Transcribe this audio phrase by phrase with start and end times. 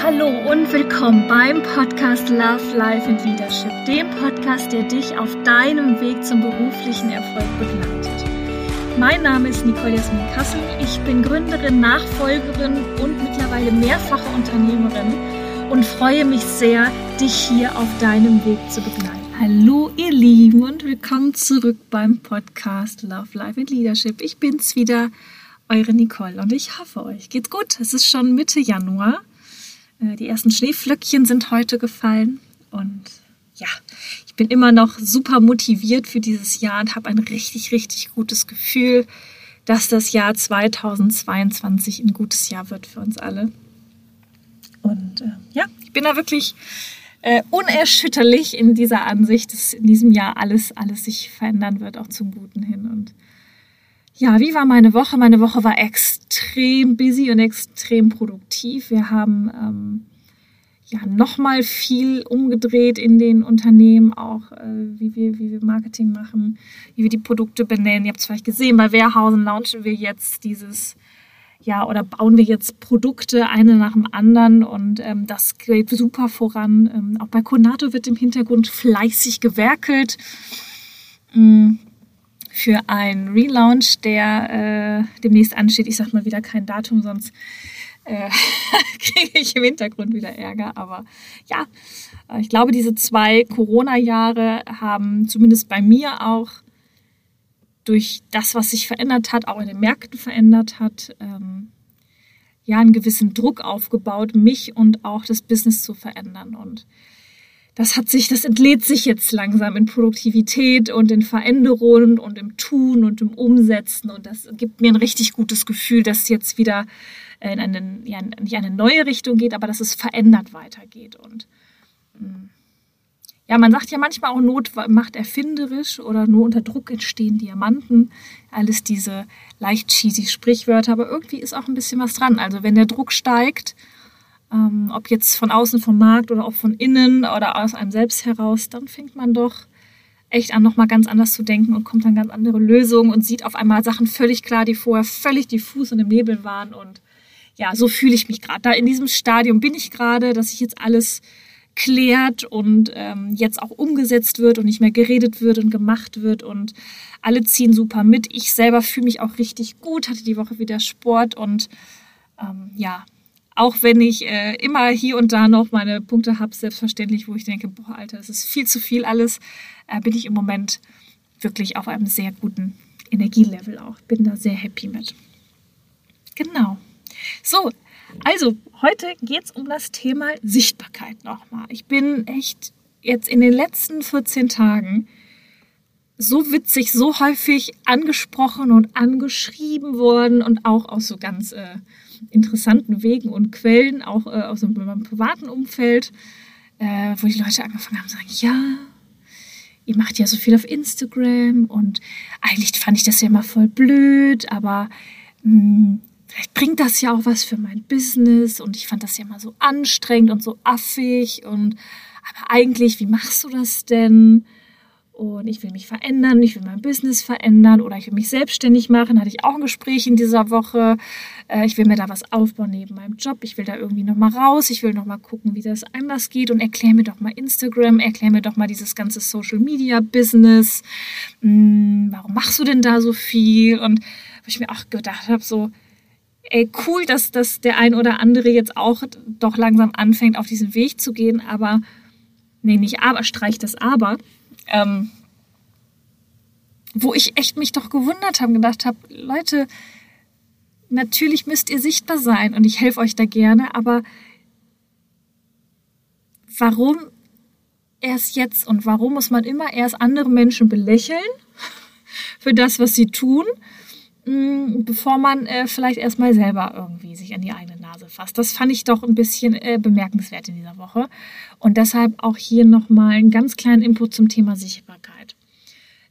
[0.00, 6.00] Hallo und willkommen beim Podcast Love, Life and Leadership, dem Podcast, der dich auf deinem
[6.00, 8.24] Weg zum beruflichen Erfolg begleitet.
[8.96, 10.60] Mein Name ist Nicole Jasmin Kassel.
[10.80, 15.14] Ich bin Gründerin, Nachfolgerin und mittlerweile mehrfache Unternehmerin
[15.68, 19.18] und freue mich sehr, dich hier auf deinem Weg zu begleiten.
[19.40, 24.20] Hallo ihr Lieben und willkommen zurück beim Podcast Love, Life and Leadership.
[24.20, 25.10] Ich bin's wieder,
[25.68, 27.80] eure Nicole und ich hoffe euch geht's gut.
[27.80, 29.22] Es ist schon Mitte Januar
[30.00, 33.02] die ersten Schneeflöckchen sind heute gefallen und
[33.56, 33.66] ja,
[34.26, 38.46] ich bin immer noch super motiviert für dieses Jahr und habe ein richtig, richtig gutes
[38.46, 39.06] Gefühl,
[39.64, 43.50] dass das Jahr 2022 ein gutes Jahr wird für uns alle.
[44.82, 46.54] Und äh, ja, ich bin da wirklich
[47.22, 52.06] äh, unerschütterlich in dieser Ansicht, dass in diesem Jahr alles, alles sich verändern wird, auch
[52.06, 52.86] zum Guten hin.
[52.86, 53.12] Und
[54.18, 55.16] ja, wie war meine Woche?
[55.16, 58.90] Meine Woche war extrem busy und extrem produktiv.
[58.90, 60.06] Wir haben ähm,
[60.86, 66.58] ja nochmal viel umgedreht in den Unternehmen, auch äh, wie, wir, wie wir Marketing machen,
[66.96, 68.06] wie wir die Produkte benennen.
[68.06, 70.96] Ihr habt es vielleicht gesehen, bei Warehausen launchen wir jetzt dieses
[71.60, 76.28] ja, oder bauen wir jetzt Produkte eine nach dem anderen und ähm, das geht super
[76.28, 76.90] voran.
[76.92, 80.18] Ähm, auch bei Konato wird im Hintergrund fleißig gewerkelt.
[81.34, 81.80] Ähm,
[82.58, 85.86] für ein Relaunch, der äh, demnächst ansteht.
[85.86, 87.32] Ich sage mal wieder kein Datum, sonst
[88.04, 88.28] äh,
[88.98, 90.76] kriege ich im Hintergrund wieder Ärger.
[90.76, 91.04] Aber
[91.46, 91.66] ja,
[92.28, 96.50] äh, ich glaube, diese zwei Corona-Jahre haben zumindest bei mir auch
[97.84, 101.70] durch das, was sich verändert hat, auch in den Märkten verändert hat, ähm,
[102.64, 106.54] ja, einen gewissen Druck aufgebaut, mich und auch das Business zu verändern.
[106.54, 106.86] Und
[107.78, 112.56] das hat sich, das entlädt sich jetzt langsam in Produktivität und in Veränderungen und im
[112.56, 114.10] Tun und im Umsetzen.
[114.10, 116.86] Und das gibt mir ein richtig gutes Gefühl, dass jetzt wieder
[117.38, 121.14] in eine, ja, nicht eine neue Richtung geht, aber dass es verändert weitergeht.
[121.14, 121.46] Und
[122.18, 122.48] mm,
[123.46, 128.10] ja, man sagt ja manchmal auch, Not macht erfinderisch oder nur unter Druck entstehen Diamanten.
[128.50, 129.24] Alles diese
[129.60, 132.40] leicht cheesy Sprichwörter, aber irgendwie ist auch ein bisschen was dran.
[132.40, 133.76] Also wenn der Druck steigt,
[134.52, 138.24] ähm, ob jetzt von außen vom Markt oder auch von innen oder aus einem selbst
[138.24, 139.66] heraus, dann fängt man doch
[140.30, 143.44] echt an, nochmal ganz anders zu denken und kommt dann ganz andere Lösungen und sieht
[143.44, 146.74] auf einmal Sachen völlig klar, die vorher völlig diffus und im Nebel waren.
[146.74, 147.00] Und
[147.56, 148.60] ja, so fühle ich mich gerade.
[148.62, 151.22] Da in diesem Stadium bin ich gerade, dass sich jetzt alles
[151.74, 156.42] klärt und ähm, jetzt auch umgesetzt wird und nicht mehr geredet wird und gemacht wird
[156.42, 156.72] und
[157.22, 158.26] alle ziehen super mit.
[158.34, 161.68] Ich selber fühle mich auch richtig gut, hatte die Woche wieder Sport und
[162.40, 163.04] ähm, ja,
[163.58, 167.42] auch wenn ich äh, immer hier und da noch meine Punkte habe, selbstverständlich, wo ich
[167.42, 169.40] denke, boah, Alter, es ist viel zu viel alles,
[169.88, 170.80] äh, bin ich im Moment
[171.40, 172.78] wirklich auf einem sehr guten
[173.10, 174.00] Energielevel auch.
[174.02, 175.12] Bin da sehr happy mit.
[176.36, 176.78] Genau.
[177.42, 177.68] So,
[178.22, 181.66] also heute geht es um das Thema Sichtbarkeit nochmal.
[181.68, 185.08] Ich bin echt jetzt in den letzten 14 Tagen
[186.16, 191.76] so witzig, so häufig angesprochen und angeschrieben worden und auch aus so ganz äh,
[192.30, 196.12] interessanten Wegen und Quellen, auch äh, aus meinem privaten Umfeld,
[196.78, 198.78] äh, wo die Leute angefangen haben zu sagen, ja,
[199.84, 202.00] ihr macht ja so viel auf Instagram und
[202.40, 204.88] eigentlich fand ich das ja immer voll blöd, aber
[205.42, 209.16] mh, hm, vielleicht bringt das ja auch was für mein Business und ich fand das
[209.16, 211.76] ja immer so anstrengend und so affig und
[212.28, 214.44] aber eigentlich, wie machst du das denn?
[215.18, 218.88] Und ich will mich verändern, ich will mein Business verändern oder ich will mich selbstständig
[218.88, 219.18] machen.
[219.18, 220.96] Hatte ich auch ein Gespräch in dieser Woche.
[221.48, 223.38] Äh, ich will mir da was aufbauen neben meinem Job.
[223.42, 224.70] Ich will da irgendwie nochmal raus.
[224.70, 228.30] Ich will nochmal gucken, wie das anders geht und erklär mir doch mal Instagram, erklär
[228.30, 230.84] mir doch mal dieses ganze Social Media Business.
[231.40, 233.80] Hm, warum machst du denn da so viel?
[233.80, 235.72] Und wo ich mir auch gedacht habe, so,
[236.44, 240.76] ey, cool, dass, dass der ein oder andere jetzt auch doch langsam anfängt, auf diesen
[240.76, 241.80] Weg zu gehen, aber,
[242.62, 244.16] nee, nicht aber, streich das aber
[244.70, 245.10] ähm,
[246.94, 249.66] wo ich echt mich doch gewundert habe, gedacht habe, Leute,
[250.90, 254.02] natürlich müsst ihr sichtbar sein und ich helfe euch da gerne, aber
[256.58, 256.98] warum
[258.00, 261.18] erst jetzt und warum muss man immer erst andere Menschen belächeln
[262.38, 263.44] für das, was sie tun,
[264.28, 268.38] mm, bevor man äh, vielleicht erstmal selber irgendwie sich an die eigene Nase fasst.
[268.38, 271.08] Das fand ich doch ein bisschen äh, bemerkenswert in dieser Woche.
[271.58, 275.36] Und deshalb auch hier nochmal einen ganz kleinen Input zum Thema Sichtbarkeit.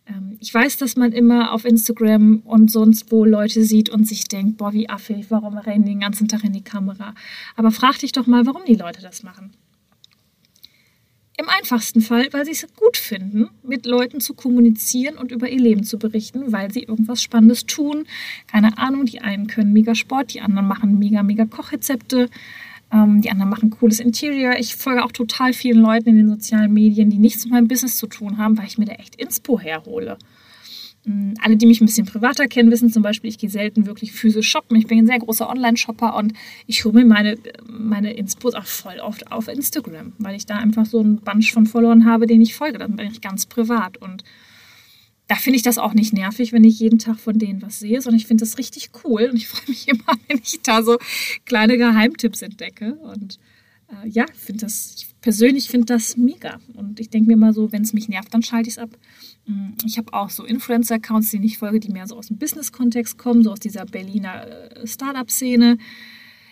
[0.07, 4.27] Ähm, ich weiß, dass man immer auf Instagram und sonst wo Leute sieht und sich
[4.27, 7.13] denkt, boah, wie affig, warum rennen die den ganzen Tag in die Kamera?
[7.55, 9.51] Aber frag dich doch mal, warum die Leute das machen.
[11.39, 15.59] Im einfachsten Fall, weil sie es gut finden, mit Leuten zu kommunizieren und über ihr
[15.59, 18.07] Leben zu berichten, weil sie irgendwas Spannendes tun.
[18.47, 22.29] Keine Ahnung, die einen können mega Sport, die anderen machen mega, mega Kochrezepte.
[22.91, 24.55] Ähm, die anderen machen cooles Interior.
[24.57, 27.97] Ich folge auch total vielen Leuten in den sozialen Medien, die nichts mit meinem Business
[27.97, 30.17] zu tun haben, weil ich mir da echt Inspo herhole.
[31.07, 34.11] Mm, alle, die mich ein bisschen privater kennen, wissen zum Beispiel, ich gehe selten wirklich
[34.11, 34.75] physisch shoppen.
[34.75, 36.33] Ich bin ein sehr großer Online-Shopper und
[36.65, 40.85] ich hole mir meine, meine Inspos auch voll oft auf Instagram, weil ich da einfach
[40.85, 42.77] so einen Bunch von Followern habe, den ich folge.
[42.77, 44.25] Dann bin ich ganz privat und
[45.29, 48.01] da finde ich das auch nicht nervig, wenn ich jeden Tag von denen was sehe,
[48.01, 50.97] sondern ich finde das richtig cool und ich freue mich immer, wenn ich da so
[51.45, 52.95] kleine Geheimtipps entdecke.
[52.95, 53.39] Und
[53.89, 56.57] äh, ja, finde das, ich persönlich finde das mega.
[56.73, 58.97] Und ich denke mir mal so, wenn es mich nervt, dann schalte ich es ab.
[59.45, 63.17] Mm, ich habe auch so Influencer-Accounts, die ich folge, die mehr so aus dem Business-Kontext
[63.17, 65.79] kommen, so aus dieser Berliner äh, Startup-Szene.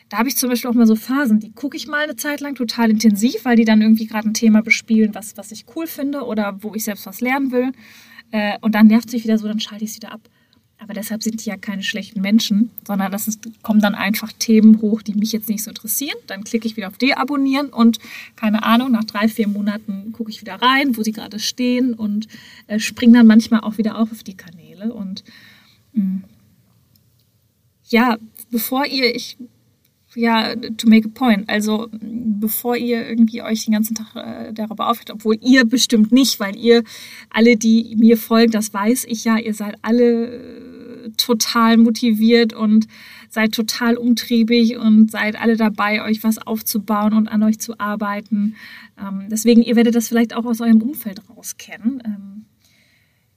[0.09, 2.41] Da habe ich zum Beispiel auch mal so Phasen, die gucke ich mal eine Zeit
[2.41, 5.87] lang total intensiv, weil die dann irgendwie gerade ein Thema bespielen, was, was ich cool
[5.87, 7.71] finde oder wo ich selbst was lernen will.
[8.31, 10.27] Äh, und dann nervt sich wieder so, dann schalte ich es wieder ab.
[10.77, 14.81] Aber deshalb sind die ja keine schlechten Menschen, sondern das ist, kommen dann einfach Themen
[14.81, 16.17] hoch, die mich jetzt nicht so interessieren.
[16.27, 17.99] Dann klicke ich wieder auf Deabonnieren und
[18.35, 22.27] keine Ahnung, nach drei, vier Monaten gucke ich wieder rein, wo sie gerade stehen und
[22.67, 24.93] äh, springe dann manchmal auch wieder auf auf die Kanäle.
[24.93, 25.23] Und
[25.93, 26.23] mh, mm,
[27.87, 28.17] ja,
[28.51, 29.37] bevor ihr, ich
[30.15, 31.49] ja, to make a point.
[31.49, 36.39] Also bevor ihr irgendwie euch den ganzen Tag äh, darüber aufhört, obwohl ihr bestimmt nicht,
[36.39, 36.83] weil ihr
[37.29, 40.27] alle, die mir folgen, das weiß ich ja, ihr seid alle
[41.05, 42.87] äh, total motiviert und
[43.29, 48.55] seid total umtriebig und seid alle dabei, euch was aufzubauen und an euch zu arbeiten.
[48.99, 52.01] Ähm, deswegen, ihr werdet das vielleicht auch aus eurem Umfeld raus kennen.
[52.05, 52.34] Ähm,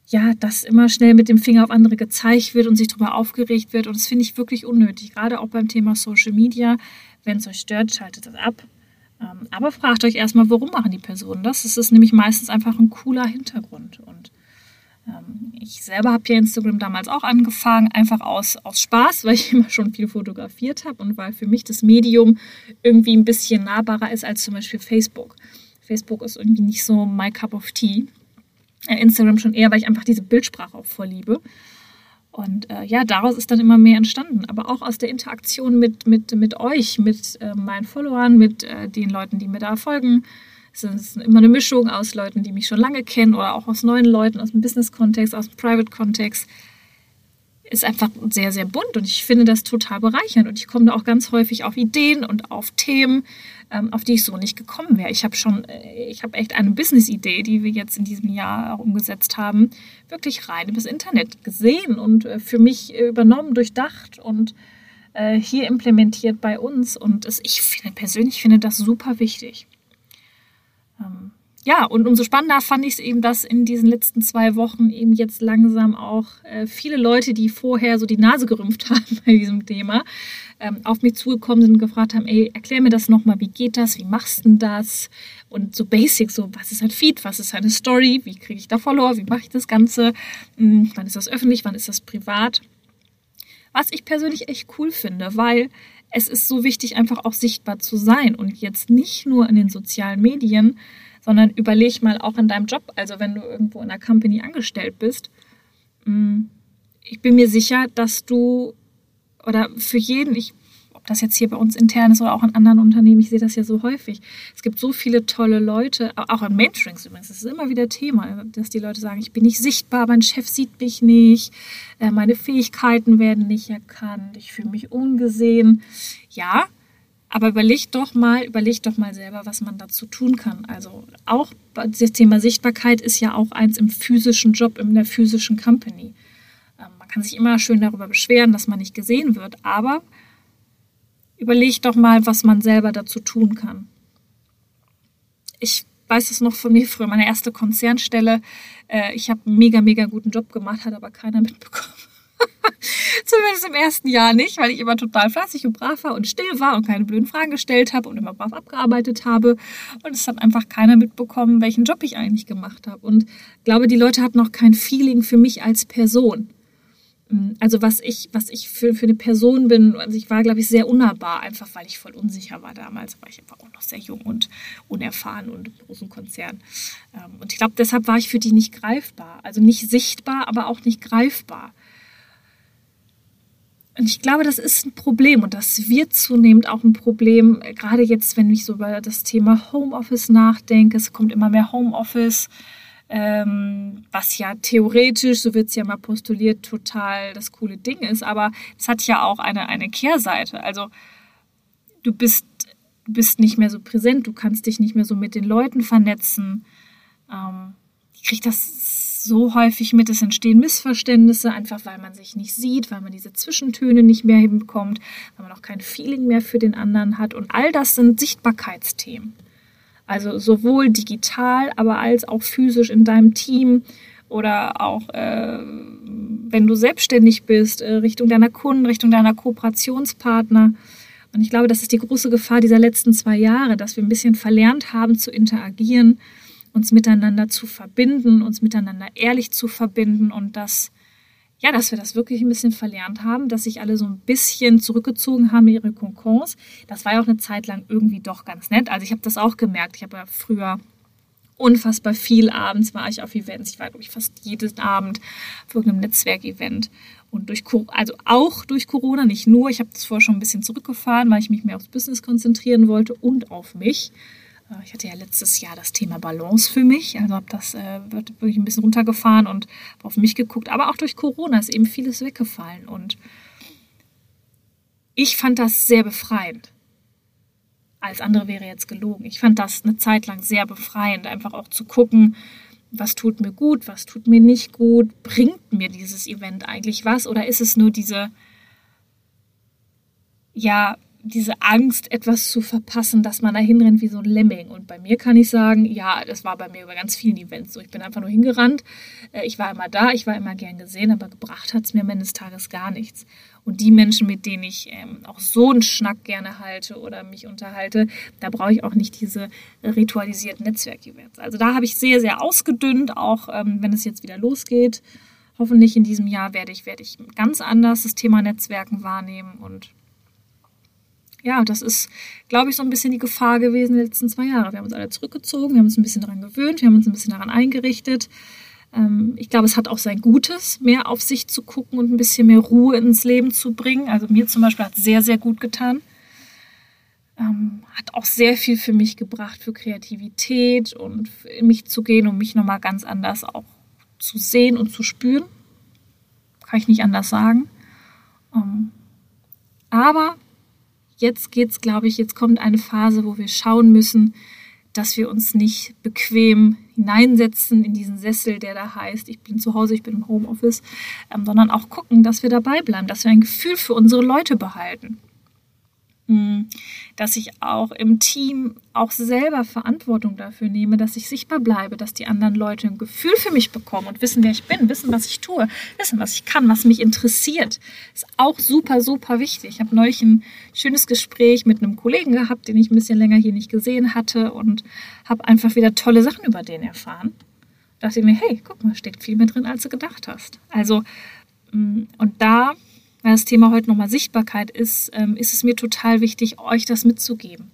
[0.09, 3.73] ja, dass immer schnell mit dem Finger auf andere gezeigt wird und sich darüber aufgeregt
[3.75, 3.87] wird.
[3.87, 6.77] Und das finde ich wirklich unnötig, gerade auch beim Thema Social Media.
[7.25, 8.63] Wenn es euch stört, schaltet das ab.
[9.21, 11.65] Ähm, aber fragt euch erstmal, warum machen die Personen das?
[11.65, 14.01] Das ist nämlich meistens einfach ein cooler Hintergrund.
[14.01, 14.33] Und
[15.07, 19.53] ähm, ich selber habe ja Instagram damals auch angefangen, einfach aus, aus Spaß, weil ich
[19.53, 22.39] immer schon viel fotografiert habe und weil für mich das Medium
[22.83, 25.37] irgendwie ein bisschen nahbarer ist als zum Beispiel Facebook.
[25.81, 28.07] Facebook ist irgendwie nicht so my cup of tea.
[28.89, 31.41] Äh, Instagram schon eher, weil ich einfach diese Bildsprache auch vorliebe.
[32.31, 34.45] Und äh, ja, daraus ist dann immer mehr entstanden.
[34.47, 38.89] Aber auch aus der Interaktion mit, mit, mit euch, mit äh, meinen Followern, mit äh,
[38.89, 40.25] den Leuten, die mir da folgen.
[40.73, 43.83] Es ist immer eine Mischung aus Leuten, die mich schon lange kennen oder auch aus
[43.83, 46.49] neuen Leuten, aus dem Business-Kontext, aus dem Private-Kontext.
[47.71, 50.49] Ist einfach sehr, sehr bunt und ich finde das total bereichernd.
[50.49, 53.25] Und ich komme da auch ganz häufig auf Ideen und auf Themen,
[53.71, 55.11] ähm, auf die ich so nicht gekommen wäre.
[55.11, 58.75] Ich habe schon, äh, ich habe echt eine Business-Idee, die wir jetzt in diesem Jahr
[58.75, 59.71] auch umgesetzt haben,
[60.09, 64.55] wirklich rein übers Internet gesehen und äh, für mich übernommen, durchdacht und
[65.13, 66.97] äh, hier implementiert bei uns.
[66.97, 69.67] Und es, ich finde persönlich finde das super wichtig.
[71.69, 75.13] Ja, und umso spannender fand ich es eben, dass in diesen letzten zwei Wochen eben
[75.13, 79.67] jetzt langsam auch äh, viele Leute, die vorher so die Nase gerümpft haben bei diesem
[79.67, 80.03] Thema,
[80.61, 83.77] ähm, auf mich zugekommen sind und gefragt haben, ey, erklär mir das nochmal, wie geht
[83.77, 85.11] das, wie machst du das?
[85.51, 88.69] Und so basic, so was ist ein Feed, was ist eine Story, wie kriege ich
[88.69, 90.15] da Follower, wie mache ich das Ganze,
[90.57, 92.63] hm, wann ist das öffentlich, wann ist das privat?
[93.75, 95.69] Was ich persönlich echt cool finde, weil
[96.13, 99.69] es ist so wichtig, einfach auch sichtbar zu sein und jetzt nicht nur in den
[99.69, 100.79] sozialen Medien,
[101.29, 104.99] sondern überleg mal auch in deinem Job, also wenn du irgendwo in einer Company angestellt
[104.99, 105.29] bist.
[106.05, 106.49] Hm,
[107.05, 108.73] ich bin mir sicher, dass du
[109.47, 110.55] oder für jeden, ich,
[110.95, 113.39] ob das jetzt hier bei uns intern ist oder auch in anderen Unternehmen, ich sehe
[113.39, 114.23] das ja so häufig.
[114.57, 118.47] Es gibt so viele tolle Leute, auch in Mentorings übrigens, das ist immer wieder Thema,
[118.47, 121.53] dass die Leute sagen, ich bin nicht sichtbar, mein Chef sieht mich nicht,
[121.99, 125.83] äh, meine Fähigkeiten werden nicht erkannt, ich fühle mich ungesehen.
[126.31, 126.69] Ja,
[127.31, 130.65] aber überleg doch mal, überleg doch mal selber, was man dazu tun kann.
[130.65, 135.57] Also auch das Thema Sichtbarkeit ist ja auch eins im physischen Job, in der physischen
[135.57, 136.15] Company.
[136.77, 140.03] Man kann sich immer schön darüber beschweren, dass man nicht gesehen wird, aber
[141.37, 143.89] überleg doch mal, was man selber dazu tun kann.
[145.59, 148.41] Ich weiß es noch von mir früher, meine erste Konzernstelle.
[148.89, 151.98] Äh, ich habe einen mega, mega guten Job gemacht, hat aber keiner mitbekommen.
[153.25, 156.59] Zumindest im ersten Jahr nicht, weil ich immer total fleißig und brav war und still
[156.59, 159.57] war und keine blöden Fragen gestellt habe und immer brav abgearbeitet habe.
[160.05, 163.07] Und es hat einfach keiner mitbekommen, welchen Job ich eigentlich gemacht habe.
[163.07, 166.51] Und ich glaube, die Leute hatten noch kein Feeling für mich als Person.
[167.31, 170.61] Mm, also was ich, was ich für, für eine Person bin, also ich war, glaube
[170.61, 173.83] ich, sehr unnahbar, einfach weil ich voll unsicher war damals, war ich einfach auch noch
[173.83, 174.49] sehr jung und
[174.89, 176.61] unerfahren und im großen Konzern.
[177.15, 179.41] Ähm, und ich glaube, deshalb war ich für die nicht greifbar.
[179.43, 181.73] Also nicht sichtbar, aber auch nicht greifbar.
[183.99, 188.03] Und ich glaube, das ist ein Problem und das wird zunehmend auch ein Problem, gerade
[188.03, 190.97] jetzt, wenn ich so über das Thema Homeoffice nachdenke.
[190.97, 192.49] Es kommt immer mehr Homeoffice
[193.09, 198.23] ähm, was ja theoretisch, so wird es ja mal postuliert, total das coole Ding ist,
[198.23, 200.63] aber es hat ja auch eine, eine Kehrseite.
[200.63, 200.89] Also
[202.03, 202.47] du bist
[203.11, 206.67] bist nicht mehr so präsent, du kannst dich nicht mehr so mit den Leuten vernetzen.
[207.33, 207.75] Ähm,
[208.13, 208.61] ich kriege das
[209.29, 213.33] so häufig mit, es entstehen Missverständnisse, einfach weil man sich nicht sieht, weil man diese
[213.33, 214.99] Zwischentöne nicht mehr hinbekommt,
[215.37, 217.35] weil man auch kein Feeling mehr für den anderen hat.
[217.35, 219.35] Und all das sind Sichtbarkeitsthemen.
[220.07, 223.83] Also sowohl digital, aber als auch physisch in deinem Team
[224.29, 225.59] oder auch äh,
[226.51, 230.73] wenn du selbstständig bist, äh, Richtung deiner Kunden, Richtung deiner Kooperationspartner.
[231.35, 234.09] Und ich glaube, das ist die große Gefahr dieser letzten zwei Jahre, dass wir ein
[234.09, 236.19] bisschen verlernt haben zu interagieren,
[236.73, 240.91] uns miteinander zu verbinden, uns miteinander ehrlich zu verbinden und dass,
[241.59, 244.81] ja, dass wir das wirklich ein bisschen verlernt haben, dass sich alle so ein bisschen
[244.81, 246.57] zurückgezogen haben in ihre Konkons.
[246.87, 248.91] Das war ja auch eine Zeit lang irgendwie doch ganz nett.
[248.91, 249.97] Also ich habe das auch gemerkt.
[249.97, 250.79] Ich habe ja früher
[251.59, 253.73] unfassbar viel abends war ich auf Events.
[253.73, 255.21] Ich war, glaube ich, fast jeden Abend
[255.67, 256.91] auf irgendeinem Netzwerkevent.
[257.31, 259.69] Und durch, also auch durch Corona, nicht nur.
[259.69, 262.89] Ich habe das vorher schon ein bisschen zurückgefahren, weil ich mich mehr aufs Business konzentrieren
[262.89, 264.13] wollte und auf mich.
[264.71, 268.01] Äh, ich hatte ja letztes Jahr das Thema Balance für mich, also habe das äh,
[268.11, 269.67] wirklich ein bisschen runtergefahren und
[270.03, 270.69] auf mich geguckt.
[270.69, 273.17] Aber auch durch Corona ist eben vieles weggefallen und
[275.15, 276.73] ich fand das sehr befreiend.
[278.01, 279.25] Alles andere wäre jetzt gelogen.
[279.25, 282.37] Ich fand das eine Zeit lang sehr befreiend, einfach auch zu gucken,
[282.93, 287.27] was tut mir gut, was tut mir nicht gut, bringt mir dieses Event eigentlich was
[287.27, 288.31] oder ist es nur diese,
[290.55, 294.69] ja, diese Angst, etwas zu verpassen, dass man da hinrennt wie so ein Lemming.
[294.69, 297.75] Und bei mir kann ich sagen, ja, das war bei mir über ganz vielen Events
[297.75, 297.81] so.
[297.81, 298.85] Ich bin einfach nur hingerannt.
[299.33, 302.03] Äh, ich war immer da, ich war immer gern gesehen, aber gebracht hat es mir
[302.03, 303.27] am Ende des Tages gar nichts.
[303.65, 307.47] Und die Menschen, mit denen ich ähm, auch so einen Schnack gerne halte oder mich
[307.47, 308.07] unterhalte,
[308.41, 309.49] da brauche ich auch nicht diese
[309.83, 311.39] ritualisierten Netzwerkevents.
[311.39, 315.03] Also da habe ich sehr, sehr ausgedünnt, auch ähm, wenn es jetzt wieder losgeht.
[315.59, 319.91] Hoffentlich in diesem Jahr werde ich, werde ich ganz anders das Thema Netzwerken wahrnehmen und
[321.43, 322.09] ja, das ist,
[322.49, 324.73] glaube ich, so ein bisschen die Gefahr gewesen in den letzten zwei Jahren.
[324.73, 327.07] Wir haben uns alle zurückgezogen, wir haben uns ein bisschen daran gewöhnt, wir haben uns
[327.07, 328.29] ein bisschen daran eingerichtet.
[328.93, 332.17] Ähm, ich glaube, es hat auch sein Gutes, mehr auf sich zu gucken und ein
[332.17, 334.09] bisschen mehr Ruhe ins Leben zu bringen.
[334.09, 336.01] Also mir zum Beispiel hat es sehr, sehr gut getan.
[337.39, 342.27] Ähm, hat auch sehr viel für mich gebracht, für Kreativität und in mich zu gehen
[342.27, 343.65] und mich nochmal ganz anders auch
[344.19, 345.45] zu sehen und zu spüren.
[346.67, 347.69] Kann ich nicht anders sagen.
[348.55, 348.91] Ähm,
[349.91, 350.37] aber
[351.19, 354.35] jetzt geht's, glaube ich, jetzt kommt eine Phase, wo wir schauen müssen,
[354.93, 359.75] dass wir uns nicht bequem hineinsetzen in diesen Sessel, der da heißt, ich bin zu
[359.75, 360.83] Hause, ich bin im Homeoffice,
[361.33, 364.57] ähm, sondern auch gucken, dass wir dabei bleiben, dass wir ein Gefühl für unsere Leute
[364.57, 365.19] behalten.
[367.17, 372.13] Dass ich auch im Team auch selber Verantwortung dafür nehme, dass ich sichtbar bleibe, dass
[372.13, 375.25] die anderen Leute ein Gefühl für mich bekommen und wissen, wer ich bin, wissen, was
[375.25, 377.81] ich tue, wissen, was ich kann, was mich interessiert.
[378.15, 379.71] Ist auch super, super wichtig.
[379.71, 380.43] Ich habe neulich ein
[380.75, 384.53] schönes Gespräch mit einem Kollegen gehabt, den ich ein bisschen länger hier nicht gesehen hatte
[384.53, 384.85] und
[385.25, 387.33] habe einfach wieder tolle Sachen über den erfahren.
[388.01, 390.61] Da dachte ich mir, hey, guck mal, steckt viel mehr drin, als du gedacht hast.
[390.69, 391.03] Also,
[391.71, 392.75] hm, und da
[393.29, 397.05] weil das Thema heute nochmal Sichtbarkeit ist, ähm, ist es mir total wichtig, euch das
[397.05, 397.71] mitzugeben.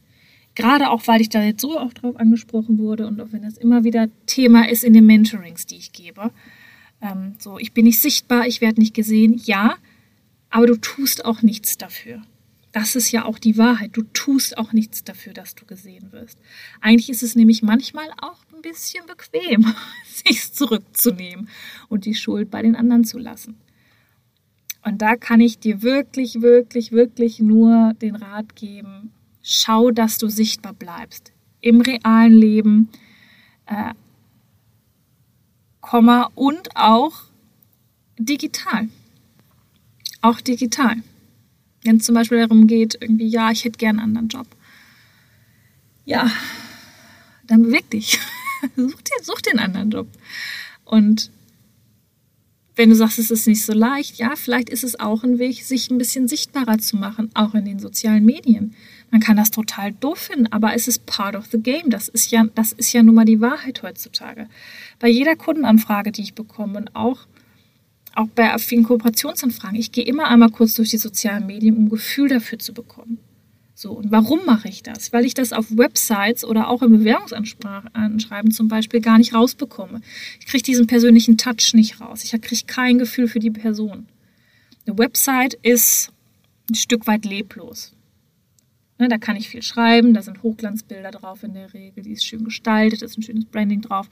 [0.57, 3.57] Gerade auch, weil ich da jetzt so auch drauf angesprochen wurde und auch wenn das
[3.57, 6.33] immer wieder Thema ist in den Mentorings, die ich gebe.
[7.01, 9.77] Ähm, so, ich bin nicht sichtbar, ich werde nicht gesehen, ja,
[10.51, 12.21] aber du tust auch nichts dafür.
[12.73, 13.91] Das ist ja auch die Wahrheit.
[13.93, 16.37] Du tust auch nichts dafür, dass du gesehen wirst.
[16.81, 19.73] Eigentlich ist es nämlich manchmal auch ein bisschen bequem,
[20.05, 21.49] sich zurückzunehmen
[21.89, 23.55] und die Schuld bei den anderen zu lassen.
[24.85, 29.13] Und da kann ich dir wirklich, wirklich, wirklich nur den Rat geben,
[29.43, 31.33] schau, dass du sichtbar bleibst.
[31.63, 32.91] Im realen Leben,
[33.67, 33.95] äh,
[35.81, 37.13] Komma, und auch
[38.19, 38.89] digital.
[40.21, 40.97] Auch digital.
[41.83, 44.47] Wenn es zum Beispiel darum geht, irgendwie, ja, ich hätte gern einen anderen Job.
[46.05, 46.31] Ja,
[47.47, 48.19] dann beweg dich.
[48.77, 50.09] such, dir, such den anderen Job.
[50.85, 51.31] Und
[52.77, 55.63] wenn du sagst, es ist nicht so leicht, ja, vielleicht ist es auch ein Weg,
[55.63, 58.75] sich ein bisschen sichtbarer zu machen, auch in den sozialen Medien.
[59.11, 61.89] Man kann das total doof finden, aber es ist part of the game.
[61.89, 64.49] Das ist ja, das ist ja nun mal die Wahrheit heutzutage.
[64.99, 67.27] Bei jeder Kundenanfrage, die ich bekomme und auch,
[68.17, 71.91] auch bei vielen Kooperationsanfragen, ich gehe immer einmal kurz durch die sozialen Medien, um ein
[71.91, 73.19] Gefühl dafür zu bekommen.
[73.85, 75.13] So, und warum mache ich das?
[75.13, 80.01] Weil ich das auf Websites oder auch im Bewerbungsanschreiben zum Beispiel gar nicht rausbekomme.
[80.41, 82.25] Ich kriege diesen persönlichen Touch nicht raus.
[82.25, 84.07] Ich kriege kein Gefühl für die Person.
[84.87, 86.13] Eine Website ist
[86.71, 87.93] ein Stück weit leblos.
[88.99, 92.25] Ne, da kann ich viel schreiben, da sind Hochglanzbilder drauf in der Regel, die ist
[92.25, 94.09] schön gestaltet, da ist ein schönes Branding drauf.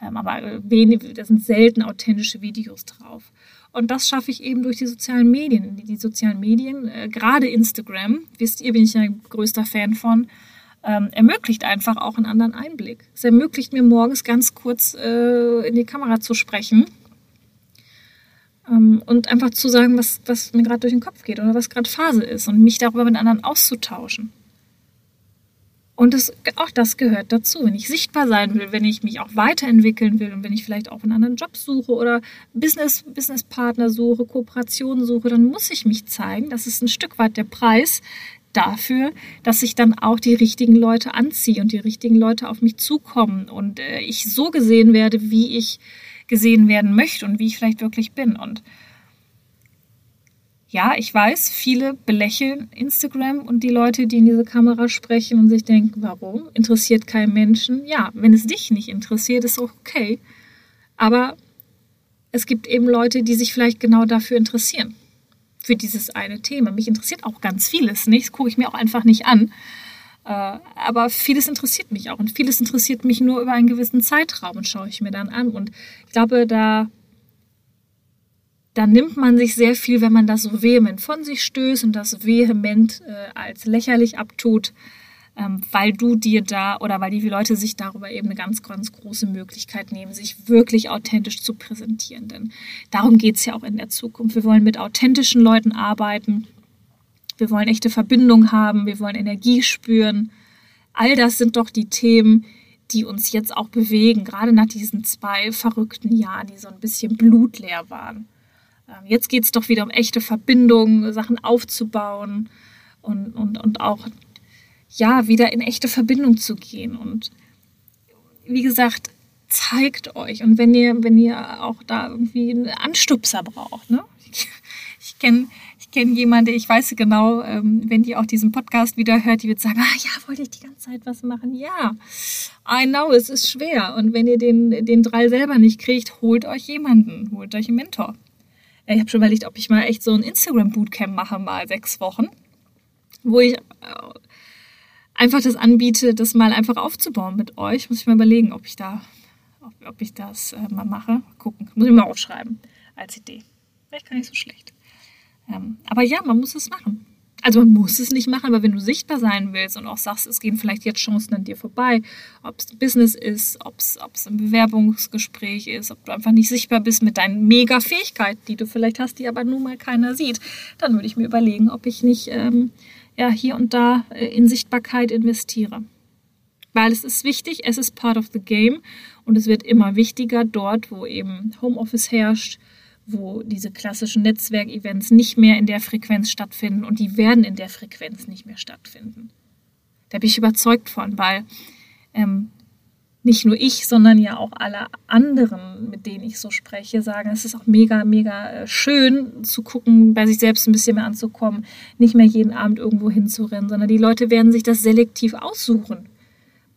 [0.00, 3.32] Ähm, aber wenig, da sind selten authentische Videos drauf.
[3.72, 5.76] Und das schaffe ich eben durch die sozialen Medien.
[5.76, 10.28] Die, die sozialen Medien, äh, gerade Instagram, wisst ihr, bin ich ein größter Fan von,
[10.84, 13.04] ähm, ermöglicht einfach auch einen anderen Einblick.
[13.14, 16.86] Es ermöglicht mir morgens ganz kurz äh, in die Kamera zu sprechen
[18.66, 21.88] und einfach zu sagen, was, was mir gerade durch den Kopf geht oder was gerade
[21.88, 24.32] Phase ist und mich darüber mit anderen auszutauschen.
[25.96, 27.64] Und das, auch das gehört dazu.
[27.64, 30.90] Wenn ich sichtbar sein will, wenn ich mich auch weiterentwickeln will und wenn ich vielleicht
[30.90, 32.20] auch einen anderen Job suche oder
[32.52, 36.50] Business, Businesspartner suche, Kooperationen suche, dann muss ich mich zeigen.
[36.50, 38.02] Das ist ein Stück weit der Preis
[38.52, 39.12] dafür,
[39.44, 43.48] dass ich dann auch die richtigen Leute anziehe und die richtigen Leute auf mich zukommen
[43.48, 45.78] und äh, ich so gesehen werde, wie ich
[46.26, 48.36] gesehen werden möchte und wie ich vielleicht wirklich bin.
[48.36, 48.62] Und
[50.68, 55.48] ja, ich weiß, viele belächeln Instagram und die Leute, die in diese Kamera sprechen und
[55.48, 56.48] sich denken, warum?
[56.52, 57.86] Interessiert keinen Menschen?
[57.86, 60.18] Ja, wenn es dich nicht interessiert, ist auch okay.
[60.96, 61.36] Aber
[62.32, 64.96] es gibt eben Leute, die sich vielleicht genau dafür interessieren.
[65.60, 66.72] Für dieses eine Thema.
[66.72, 68.26] Mich interessiert auch ganz vieles nicht.
[68.26, 69.52] Das gucke ich mir auch einfach nicht an.
[70.24, 72.18] Äh, aber vieles interessiert mich auch.
[72.18, 75.48] Und vieles interessiert mich nur über einen gewissen Zeitraum und schaue ich mir dann an.
[75.48, 75.70] Und
[76.06, 76.88] ich glaube, da
[78.74, 81.92] da nimmt man sich sehr viel, wenn man das so vehement von sich stößt und
[81.92, 84.72] das vehement äh, als lächerlich abtut,
[85.36, 88.90] ähm, weil du dir da oder weil die Leute sich darüber eben eine ganz, ganz
[88.90, 92.26] große Möglichkeit nehmen, sich wirklich authentisch zu präsentieren.
[92.26, 92.52] Denn
[92.90, 94.34] darum geht es ja auch in der Zukunft.
[94.34, 96.48] Wir wollen mit authentischen Leuten arbeiten.
[97.36, 98.86] Wir wollen echte Verbindung haben.
[98.86, 100.30] Wir wollen Energie spüren.
[100.92, 102.44] All das sind doch die Themen,
[102.90, 107.16] die uns jetzt auch bewegen, gerade nach diesen zwei verrückten Jahren, die so ein bisschen
[107.16, 108.28] blutleer waren.
[108.88, 112.48] Ähm, jetzt geht es doch wieder um echte Verbindungen, Sachen aufzubauen
[113.02, 114.06] und, und, und auch
[114.90, 116.96] ja, wieder in echte Verbindung zu gehen.
[116.96, 117.30] Und
[118.46, 119.10] wie gesagt,
[119.48, 120.42] zeigt euch.
[120.42, 124.04] Und wenn ihr, wenn ihr auch da irgendwie einen Anstupser braucht, ne?
[124.30, 124.48] Ich,
[125.00, 125.48] ich kenne
[125.94, 129.48] ich kenn jemanden, ich weiß genau, ähm, wenn die auch diesen Podcast wieder hört, die
[129.48, 131.54] wird sagen, ah ja, wollte ich die ganze Zeit was machen?
[131.54, 131.94] Ja,
[132.68, 133.94] I know, es ist schwer.
[133.96, 137.76] Und wenn ihr den, den Drall selber nicht kriegt, holt euch jemanden, holt euch einen
[137.76, 138.16] Mentor.
[138.86, 142.26] Ich habe schon überlegt, ob ich mal echt so ein Instagram-Bootcamp mache, mal sechs Wochen,
[143.22, 143.58] wo ich äh,
[145.14, 147.88] einfach das anbiete, das mal einfach aufzubauen mit euch.
[147.88, 149.00] Muss ich mal überlegen, ob ich da,
[149.86, 151.22] ob ich das äh, mal mache.
[151.38, 152.58] Gucken, muss ich mal aufschreiben
[152.96, 153.42] als Idee.
[153.88, 154.74] Vielleicht gar nicht so schlecht.
[155.52, 157.06] Ähm, aber ja, man muss es machen.
[157.44, 160.26] Also man muss es nicht machen, aber wenn du sichtbar sein willst und auch sagst,
[160.26, 162.00] es gehen vielleicht jetzt Chancen an dir vorbei,
[162.42, 167.02] ob es Business ist, ob es, ein Bewerbungsgespräch ist, ob du einfach nicht sichtbar bist
[167.02, 170.40] mit deinen Mega-Fähigkeiten, die du vielleicht hast, die aber nun mal keiner sieht,
[170.78, 172.70] dann würde ich mir überlegen, ob ich nicht ähm,
[173.14, 175.82] ja, hier und da äh, in Sichtbarkeit investiere.
[176.72, 178.80] Weil es ist wichtig, es ist part of the game
[179.26, 182.58] und es wird immer wichtiger dort, wo eben Homeoffice herrscht,
[183.06, 187.68] wo diese klassischen Netzwerkevents nicht mehr in der Frequenz stattfinden und die werden in der
[187.68, 189.30] Frequenz nicht mehr stattfinden.
[190.08, 191.44] Da bin ich überzeugt von, weil
[192.14, 192.50] ähm,
[193.24, 197.46] nicht nur ich, sondern ja auch alle anderen, mit denen ich so spreche, sagen, es
[197.46, 201.64] ist auch mega, mega äh, schön zu gucken, bei sich selbst ein bisschen mehr anzukommen,
[201.98, 206.10] nicht mehr jeden Abend irgendwo hinzurennen, sondern die Leute werden sich das selektiv aussuchen,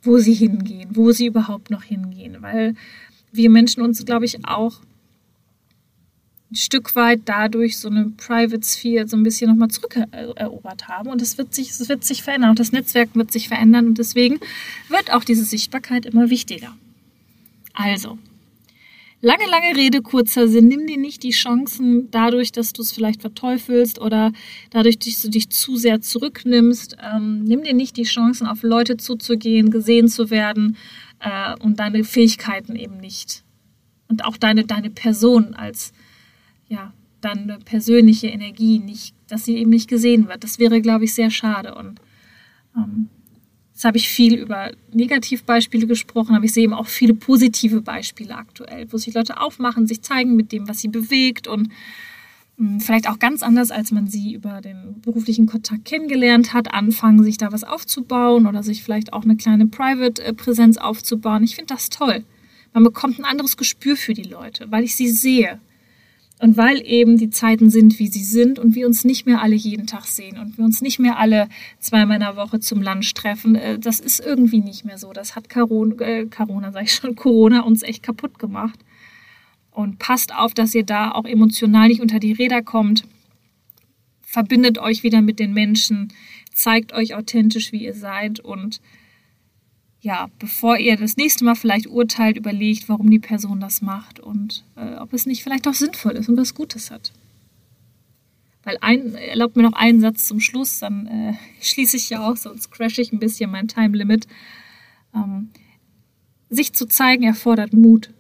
[0.02, 2.76] wo sie hingehen, wo sie überhaupt noch hingehen, weil
[3.34, 4.80] wir Menschen uns, glaube ich, auch
[6.52, 11.10] ein Stück weit dadurch so eine Private Sphere so ein bisschen nochmal zurückerobert haben.
[11.10, 12.52] Und es wird sich, es wird sich verändern.
[12.52, 13.88] Und das Netzwerk wird sich verändern.
[13.88, 14.40] Und deswegen
[14.88, 16.74] wird auch diese Sichtbarkeit immer wichtiger.
[17.74, 18.18] Also,
[19.20, 20.70] lange, lange Rede, kurzer Sinn.
[20.70, 24.32] Nimm dir nicht die Chancen dadurch, dass du es vielleicht verteufelst oder
[24.70, 26.96] dadurch, dass du dich zu sehr zurücknimmst.
[27.04, 30.78] Ähm, nimm dir nicht die Chancen, auf Leute zuzugehen, gesehen zu werden
[31.20, 33.44] äh, und deine Fähigkeiten eben nicht.
[34.08, 35.92] Und auch deine, deine Person als
[36.70, 40.44] ja, dann eine persönliche Energie nicht, dass sie eben nicht gesehen wird.
[40.44, 41.76] Das wäre, glaube ich, sehr schade.
[41.76, 42.00] Und
[42.76, 43.10] ähm,
[43.74, 48.36] jetzt habe ich viel über Negativbeispiele gesprochen, aber ich sehe eben auch viele positive Beispiele
[48.36, 51.70] aktuell, wo sich Leute aufmachen, sich zeigen mit dem, was sie bewegt und
[52.58, 57.24] hm, vielleicht auch ganz anders, als man sie über den beruflichen Kontakt kennengelernt hat, anfangen,
[57.24, 61.44] sich da was aufzubauen oder sich vielleicht auch eine kleine Private-Präsenz aufzubauen.
[61.44, 62.24] Ich finde das toll.
[62.74, 65.60] Man bekommt ein anderes Gespür für die Leute, weil ich sie sehe.
[66.40, 69.56] Und weil eben die Zeiten sind, wie sie sind und wir uns nicht mehr alle
[69.56, 73.12] jeden Tag sehen und wir uns nicht mehr alle zweimal in der Woche zum Lunch
[73.16, 75.14] treffen, äh, das ist irgendwie nicht mehr so.
[75.14, 78.80] Das hat Corona, äh, Corona sag ich schon, Corona uns echt kaputt gemacht.
[79.72, 83.04] Und passt auf, dass ihr da auch emotional nicht unter die Räder kommt.
[84.22, 86.14] Verbindet euch wieder mit den Menschen,
[86.54, 88.82] zeigt euch authentisch, wie ihr seid und
[90.08, 94.64] ja, bevor ihr das nächste Mal vielleicht urteilt, überlegt, warum die Person das macht und
[94.78, 97.12] äh, ob es nicht vielleicht auch sinnvoll ist und was Gutes hat.
[98.64, 102.38] Weil ein, erlaubt mir noch einen Satz zum Schluss, dann äh, schließe ich ja auch,
[102.38, 104.28] sonst crashe ich ein bisschen mein Time Limit.
[105.14, 105.50] Ähm,
[106.50, 108.14] sich zu zeigen erfordert Mut.